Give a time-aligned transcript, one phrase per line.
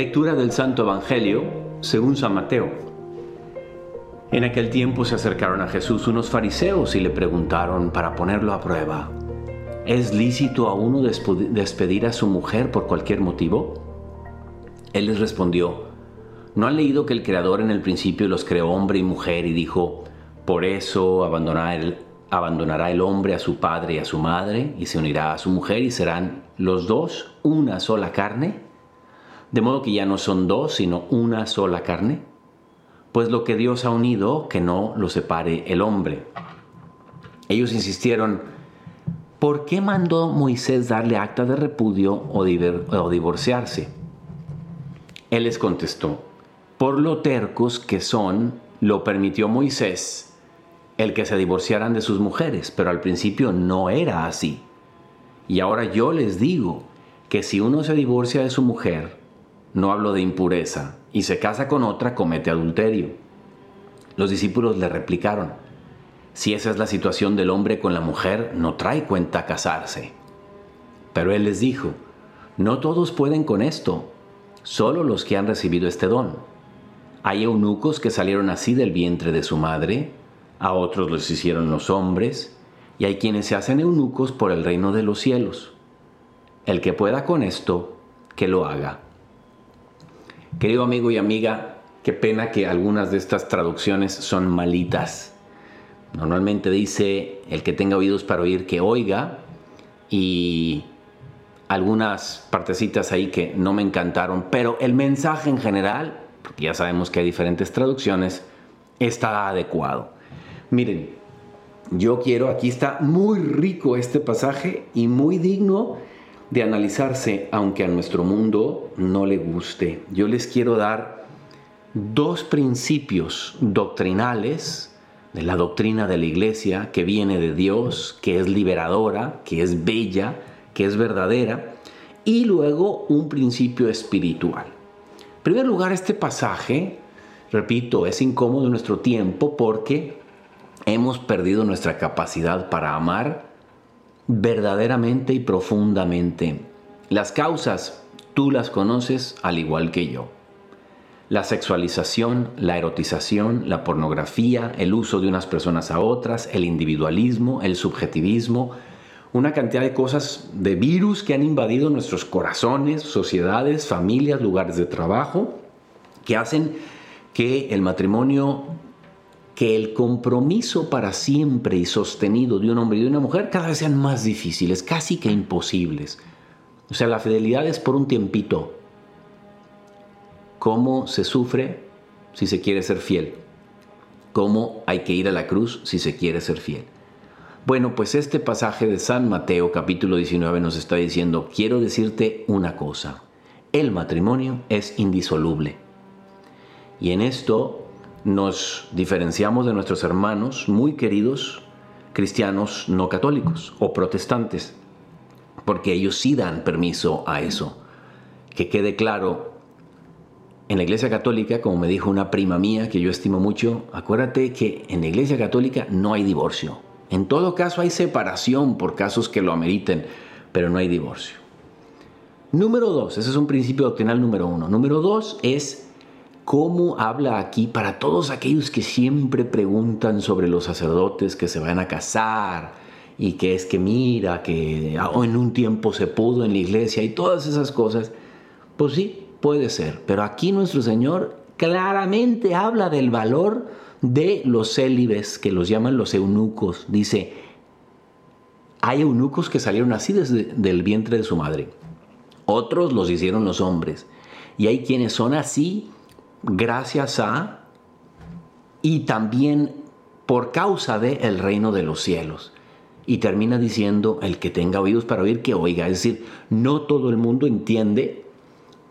[0.00, 1.44] Lectura del Santo Evangelio
[1.82, 2.70] según San Mateo.
[4.32, 8.62] En aquel tiempo se acercaron a Jesús unos fariseos y le preguntaron para ponerlo a
[8.62, 9.10] prueba,
[9.84, 13.74] ¿es lícito a uno despedir a su mujer por cualquier motivo?
[14.94, 15.88] Él les respondió,
[16.54, 19.52] ¿no han leído que el Creador en el principio los creó hombre y mujer y
[19.52, 20.04] dijo,
[20.46, 21.98] por eso abandonará el,
[22.30, 25.50] abandonará el hombre a su padre y a su madre y se unirá a su
[25.50, 28.69] mujer y serán los dos una sola carne?
[29.52, 32.20] De modo que ya no son dos, sino una sola carne?
[33.12, 36.24] Pues lo que Dios ha unido, que no lo separe el hombre.
[37.48, 38.42] Ellos insistieron,
[39.40, 43.88] ¿por qué mandó Moisés darle acta de repudio o, divorciarse?
[45.30, 46.22] Él les contestó,
[46.78, 50.26] por lo tercos que son, lo permitió Moisés
[50.96, 54.60] el que se divorciaran de sus mujeres, pero al principio no era así.
[55.48, 56.82] Y ahora yo les digo
[57.28, 59.19] que si uno se divorcia de su mujer,
[59.74, 63.10] no hablo de impureza, y se casa con otra, comete adulterio.
[64.16, 65.52] Los discípulos le replicaron,
[66.32, 70.12] si esa es la situación del hombre con la mujer, no trae cuenta casarse.
[71.12, 71.90] Pero él les dijo,
[72.56, 74.10] no todos pueden con esto,
[74.62, 76.36] solo los que han recibido este don.
[77.22, 80.12] Hay eunucos que salieron así del vientre de su madre,
[80.58, 82.56] a otros los hicieron los hombres,
[82.98, 85.72] y hay quienes se hacen eunucos por el reino de los cielos.
[86.66, 87.96] El que pueda con esto,
[88.36, 89.00] que lo haga.
[90.58, 95.32] Querido amigo y amiga, qué pena que algunas de estas traducciones son malitas.
[96.12, 99.38] Normalmente dice el que tenga oídos para oír que oiga
[100.10, 100.84] y
[101.68, 107.10] algunas partecitas ahí que no me encantaron, pero el mensaje en general, porque ya sabemos
[107.10, 108.44] que hay diferentes traducciones,
[108.98, 110.10] está adecuado.
[110.70, 111.10] Miren,
[111.92, 115.98] yo quiero, aquí está muy rico este pasaje y muy digno
[116.50, 120.02] de analizarse, aunque a nuestro mundo no le guste.
[120.10, 121.26] Yo les quiero dar
[121.94, 124.94] dos principios doctrinales
[125.32, 129.84] de la doctrina de la iglesia que viene de Dios, que es liberadora, que es
[129.84, 130.40] bella,
[130.74, 131.74] que es verdadera,
[132.24, 134.66] y luego un principio espiritual.
[134.66, 136.98] En primer lugar, este pasaje,
[137.52, 140.18] repito, es incómodo en nuestro tiempo porque
[140.84, 143.49] hemos perdido nuestra capacidad para amar
[144.26, 146.60] verdaderamente y profundamente.
[147.08, 148.02] Las causas
[148.34, 150.28] tú las conoces al igual que yo.
[151.28, 157.62] La sexualización, la erotización, la pornografía, el uso de unas personas a otras, el individualismo,
[157.62, 158.72] el subjetivismo,
[159.32, 164.86] una cantidad de cosas, de virus que han invadido nuestros corazones, sociedades, familias, lugares de
[164.86, 165.60] trabajo,
[166.24, 166.76] que hacen
[167.32, 168.64] que el matrimonio
[169.60, 173.66] que el compromiso para siempre y sostenido de un hombre y de una mujer cada
[173.66, 176.18] vez sean más difíciles, casi que imposibles.
[176.88, 178.72] O sea, la fidelidad es por un tiempito.
[180.58, 181.84] ¿Cómo se sufre
[182.32, 183.34] si se quiere ser fiel?
[184.32, 186.86] ¿Cómo hay que ir a la cruz si se quiere ser fiel?
[187.66, 192.76] Bueno, pues este pasaje de San Mateo capítulo 19 nos está diciendo, quiero decirte una
[192.76, 193.24] cosa,
[193.72, 195.76] el matrimonio es indisoluble.
[196.98, 197.79] Y en esto
[198.24, 201.62] nos diferenciamos de nuestros hermanos muy queridos
[202.12, 204.74] cristianos no católicos o protestantes,
[205.64, 207.78] porque ellos sí dan permiso a eso.
[208.54, 209.54] Que quede claro,
[210.68, 214.52] en la Iglesia Católica, como me dijo una prima mía que yo estimo mucho, acuérdate
[214.52, 216.78] que en la Iglesia Católica no hay divorcio.
[217.10, 220.06] En todo caso hay separación por casos que lo ameriten,
[220.52, 221.36] pero no hay divorcio.
[222.52, 224.68] Número dos, ese es un principio doctrinal número uno.
[224.68, 225.89] Número dos es
[226.50, 231.78] cómo habla aquí para todos aquellos que siempre preguntan sobre los sacerdotes que se van
[231.78, 232.72] a casar
[233.16, 237.10] y que es que mira, que en un tiempo se pudo en la iglesia y
[237.10, 238.10] todas esas cosas.
[238.76, 243.68] Pues sí, puede ser, pero aquí nuestro Señor claramente habla del valor
[244.00, 246.86] de los célibes, que los llaman los eunucos.
[246.88, 247.32] Dice,
[248.80, 251.68] hay eunucos que salieron así desde el vientre de su madre.
[252.44, 254.04] Otros los hicieron los hombres.
[254.58, 255.90] Y hay quienes son así
[256.42, 257.60] gracias a
[258.82, 259.74] y también
[260.26, 262.52] por causa de el reino de los cielos.
[263.06, 265.86] Y termina diciendo, el que tenga oídos para oír, que oiga.
[265.86, 268.24] Es decir, no todo el mundo entiende,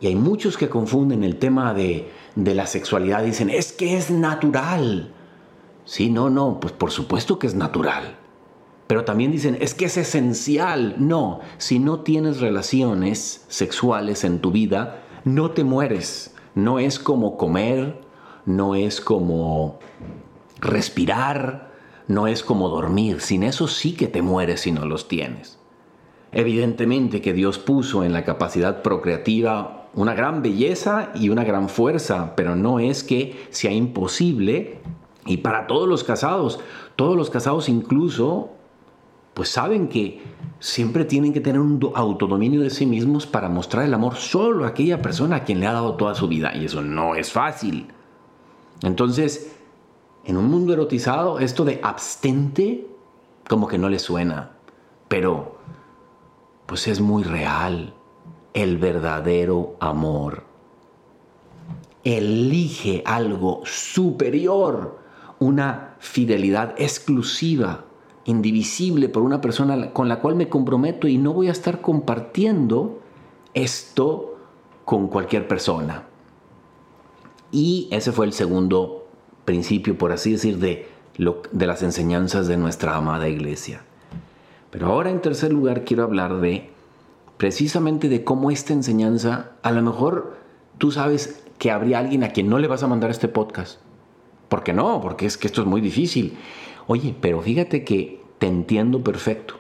[0.02, 4.10] y hay muchos que confunden el tema de, de la sexualidad, dicen, es que es
[4.12, 5.14] natural.
[5.86, 8.18] Sí, no, no, pues por supuesto que es natural.
[8.88, 10.96] Pero también dicen, es que es esencial.
[10.98, 16.34] No, si no tienes relaciones sexuales en tu vida, no te mueres.
[16.56, 18.02] No es como comer,
[18.46, 19.80] no es como
[20.60, 21.72] respirar,
[22.08, 23.22] no es como dormir.
[23.22, 25.60] Sin eso sí que te mueres si no los tienes.
[26.32, 32.36] Evidentemente que Dios puso en la capacidad procreativa una gran belleza y una gran fuerza,
[32.36, 34.80] pero no es que sea imposible.
[35.26, 36.60] Y para todos los casados,
[36.96, 38.52] todos los casados incluso,
[39.34, 40.22] pues saben que
[40.60, 44.70] siempre tienen que tener un autodominio de sí mismos para mostrar el amor solo a
[44.70, 46.56] aquella persona a quien le ha dado toda su vida.
[46.56, 47.88] Y eso no es fácil.
[48.82, 49.56] Entonces,
[50.26, 52.88] en un mundo erotizado, esto de abstente
[53.48, 54.52] como que no le suena,
[55.08, 55.58] pero
[56.66, 57.94] pues es muy real.
[58.54, 60.44] El verdadero amor
[62.04, 65.00] elige algo superior,
[65.40, 67.86] una fidelidad exclusiva,
[68.26, 73.00] indivisible por una persona con la cual me comprometo y no voy a estar compartiendo
[73.54, 74.38] esto
[74.86, 76.04] con cualquier persona.
[77.52, 79.08] Y ese fue el segundo
[79.46, 80.88] principio, por así decir, de,
[81.52, 83.82] de las enseñanzas de nuestra amada iglesia.
[84.70, 86.70] Pero ahora en tercer lugar quiero hablar de
[87.38, 90.38] precisamente de cómo esta enseñanza, a lo mejor
[90.78, 93.80] tú sabes que habría alguien a quien no le vas a mandar este podcast.
[94.50, 95.00] ¿Por qué no?
[95.02, 96.38] Porque es que esto es muy difícil.
[96.92, 99.54] Oye, pero fíjate que te entiendo perfecto.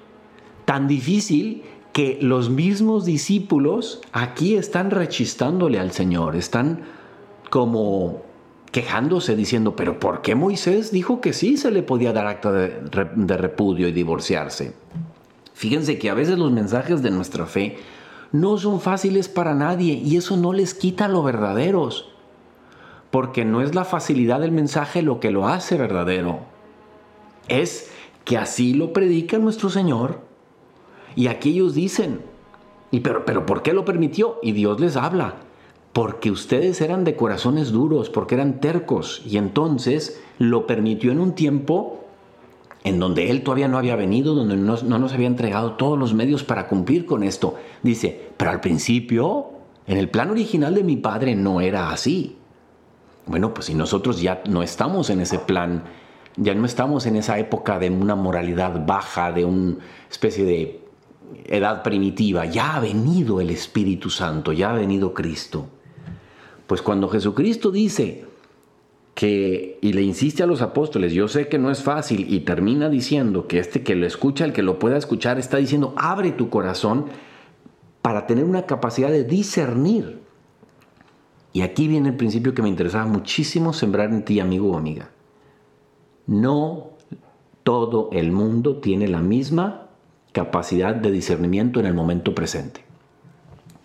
[0.65, 1.61] Tan difícil
[1.93, 6.81] que los mismos discípulos aquí están rechistándole al Señor, están
[7.51, 8.23] como
[8.71, 13.37] quejándose diciendo, pero ¿por qué Moisés dijo que sí se le podía dar acta de,
[13.37, 14.73] repudio y divorciarse?
[15.53, 17.77] Fíjense que a veces los mensajes de nuestra fe
[18.31, 22.09] no son fáciles para nadie y eso no les quita lo verdaderos,
[23.11, 26.57] porque no es la facilidad del mensaje lo que lo hace verdadero,
[27.49, 27.91] es
[28.25, 30.21] que así lo predica nuestro Señor
[31.15, 32.21] y aquí ellos dicen,
[32.91, 34.37] y pero, pero ¿por qué lo permitió?
[34.41, 35.35] Y Dios les habla
[35.93, 41.33] porque ustedes eran de corazones duros, porque eran tercos, y entonces lo permitió en un
[41.33, 42.05] tiempo
[42.83, 46.43] en donde Él todavía no había venido, donde no, nos había entregado todos los medios
[46.43, 47.55] para cumplir con esto.
[47.83, 49.47] Dice, pero al principio,
[49.87, 52.37] en el plan original de mi Padre no era así.
[53.25, 55.83] Bueno, pues si nosotros ya no estamos en ese plan,
[56.39, 59.77] ya no estamos en esa época de una moralidad baja, de una
[60.09, 60.79] especie de
[61.45, 65.67] edad primitiva, ya ha venido el Espíritu Santo, ya ha venido Cristo.
[66.65, 68.25] Pues cuando Jesucristo dice
[69.15, 72.89] que, y le insiste a los apóstoles, yo sé que no es fácil, y termina
[72.89, 76.49] diciendo que este que lo escucha, el que lo pueda escuchar, está diciendo, abre tu
[76.49, 77.07] corazón
[78.01, 80.19] para tener una capacidad de discernir.
[81.51, 85.09] Y aquí viene el principio que me interesaba muchísimo sembrar en ti, amigo o amiga.
[86.29, 86.91] No
[87.63, 89.87] todo el mundo tiene la misma
[90.31, 92.85] capacidad de discernimiento en el momento presente.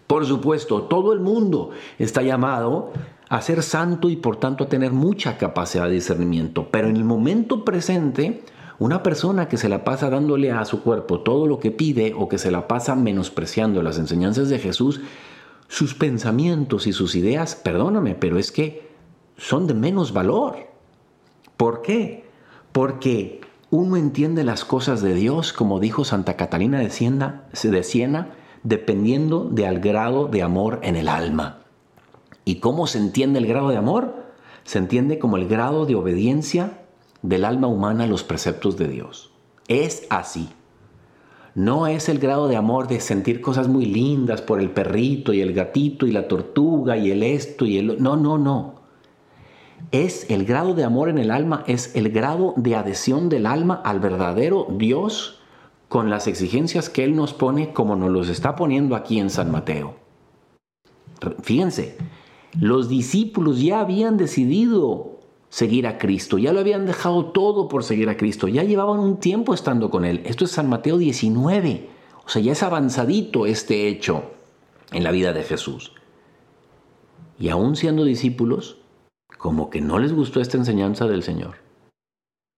[0.07, 2.93] Por supuesto, todo el mundo está llamado
[3.31, 6.69] a ser santo y por tanto a tener mucha capacidad de discernimiento.
[6.71, 8.45] Pero en el momento presente,
[8.79, 12.29] una persona que se la pasa dándole a su cuerpo todo lo que pide o
[12.29, 15.01] que se la pasa menospreciando las enseñanzas de Jesús,
[15.69, 18.87] sus pensamientos y sus ideas, perdóname, pero es que
[19.39, 20.57] son de menos valor.
[21.57, 22.24] ¿Por qué?
[22.75, 23.41] Porque
[23.71, 28.35] uno entiende las cosas de Dios, como dijo Santa Catalina de Siena, de Siena
[28.65, 31.61] dependiendo del grado de amor en el alma.
[32.45, 34.25] ¿Y cómo se entiende el grado de amor?
[34.65, 36.81] Se entiende como el grado de obediencia
[37.23, 39.31] del alma humana a los preceptos de Dios.
[39.69, 40.49] Es así.
[41.55, 45.43] No es el grado de amor de sentir cosas muy lindas por el perrito y
[45.43, 48.03] el gatito y la tortuga y el esto y el...
[48.03, 48.84] No, no, no.
[49.91, 53.81] Es el grado de amor en el alma, es el grado de adhesión del alma
[53.85, 55.41] al verdadero Dios
[55.89, 59.51] con las exigencias que Él nos pone como nos los está poniendo aquí en San
[59.51, 59.97] Mateo.
[61.43, 61.97] Fíjense,
[62.59, 68.09] los discípulos ya habían decidido seguir a Cristo, ya lo habían dejado todo por seguir
[68.09, 70.23] a Cristo, ya llevaban un tiempo estando con Él.
[70.25, 71.89] Esto es San Mateo 19,
[72.27, 74.25] o sea, ya es avanzadito este hecho
[74.91, 75.93] en la vida de Jesús.
[77.39, 78.79] Y aún siendo discípulos,
[79.45, 81.57] como que no les gustó esta enseñanza del Señor.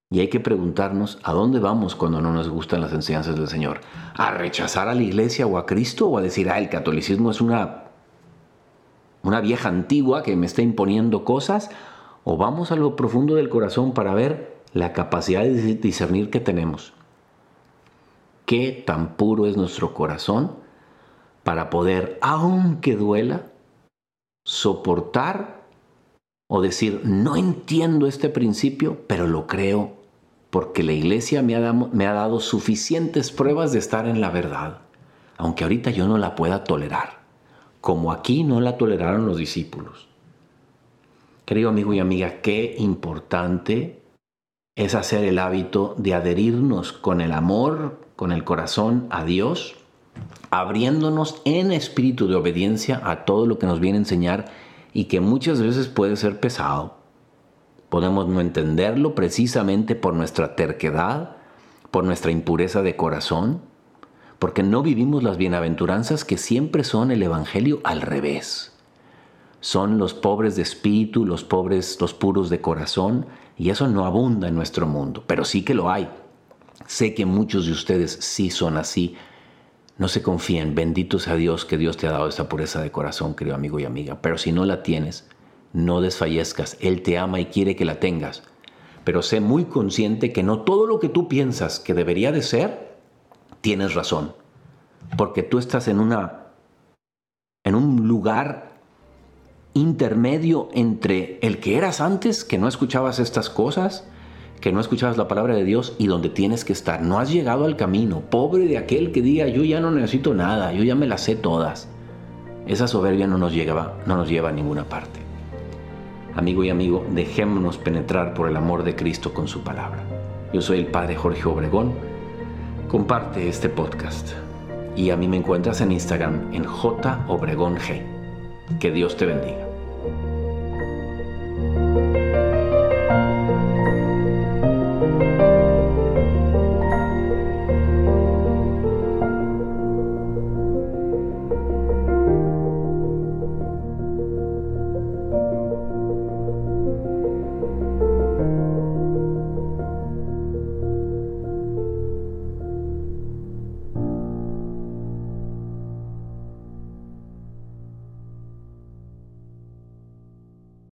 [0.08, 3.80] Y hay que preguntarnos a dónde vamos cuando no nos gustan las enseñanzas del Señor.
[4.14, 7.40] ¿A rechazar a la iglesia o a Cristo o a decir, ah, el catolicismo es
[7.40, 7.86] una,
[9.24, 11.70] una vieja antigua que me está imponiendo cosas?
[12.22, 16.92] ¿O vamos a lo profundo del corazón para ver la capacidad de discernir que tenemos?
[18.44, 20.52] ¿Qué tan puro es nuestro corazón
[21.42, 23.46] para poder, aunque duela,
[24.44, 25.65] soportar
[26.48, 29.96] o decir, no entiendo este principio, pero lo creo
[30.50, 34.78] porque la iglesia me ha, dado, suficientes pruebas de estar en la verdad,
[35.36, 37.20] aunque ahorita yo no la pueda tolerar,
[37.80, 40.08] como aquí no la toleraron los discípulos.
[41.44, 44.02] Querido amigo y amiga, qué importante
[44.76, 49.76] es hacer el hábito de adherirnos con el amor, con el corazón a Dios
[50.50, 54.46] abriéndonos en espíritu de obediencia a todo lo que nos viene a enseñar
[54.96, 56.96] y que muchas veces puede ser pesado.
[57.90, 61.36] Podemos no entenderlo precisamente por nuestra terquedad,
[61.90, 63.60] por nuestra impureza de corazón,
[64.38, 68.72] porque no vivimos las bienaventuranzas que siempre son el Evangelio al revés.
[69.60, 73.26] Son los pobres de espíritu, los pobres, los puros de corazón,
[73.58, 76.08] y eso no abunda en nuestro mundo, pero sí que lo hay.
[76.86, 79.14] Sé que muchos de ustedes sí son así,
[79.98, 83.34] no se confíen, bendito sea Dios que Dios te ha dado esta pureza de corazón,
[83.34, 84.20] querido amigo y amiga.
[84.20, 85.28] Pero si no la tienes,
[85.72, 86.76] no desfallezcas.
[86.80, 88.42] Él te ama y quiere que la tengas.
[89.04, 92.96] Pero sé muy consciente que no todo lo que tú piensas que debería de ser,
[93.62, 94.34] tienes razón.
[95.16, 96.42] Porque tú estás en una
[97.64, 98.78] en un lugar
[99.74, 104.06] intermedio entre el que eras antes, que no escuchabas estas cosas,
[104.60, 107.02] que no escuchabas la palabra de Dios y donde tienes que estar.
[107.02, 108.20] No has llegado al camino.
[108.30, 111.36] Pobre de aquel que diga, yo ya no necesito nada, yo ya me las sé
[111.36, 111.88] todas.
[112.66, 115.20] Esa soberbia no nos, lleva, no nos lleva a ninguna parte.
[116.34, 120.04] Amigo y amigo, dejémonos penetrar por el amor de Cristo con su palabra.
[120.52, 121.92] Yo soy el Padre Jorge Obregón.
[122.88, 124.32] Comparte este podcast.
[124.96, 128.02] Y a mí me encuentras en Instagram en J Obregón G.
[128.80, 129.65] Que Dios te bendiga.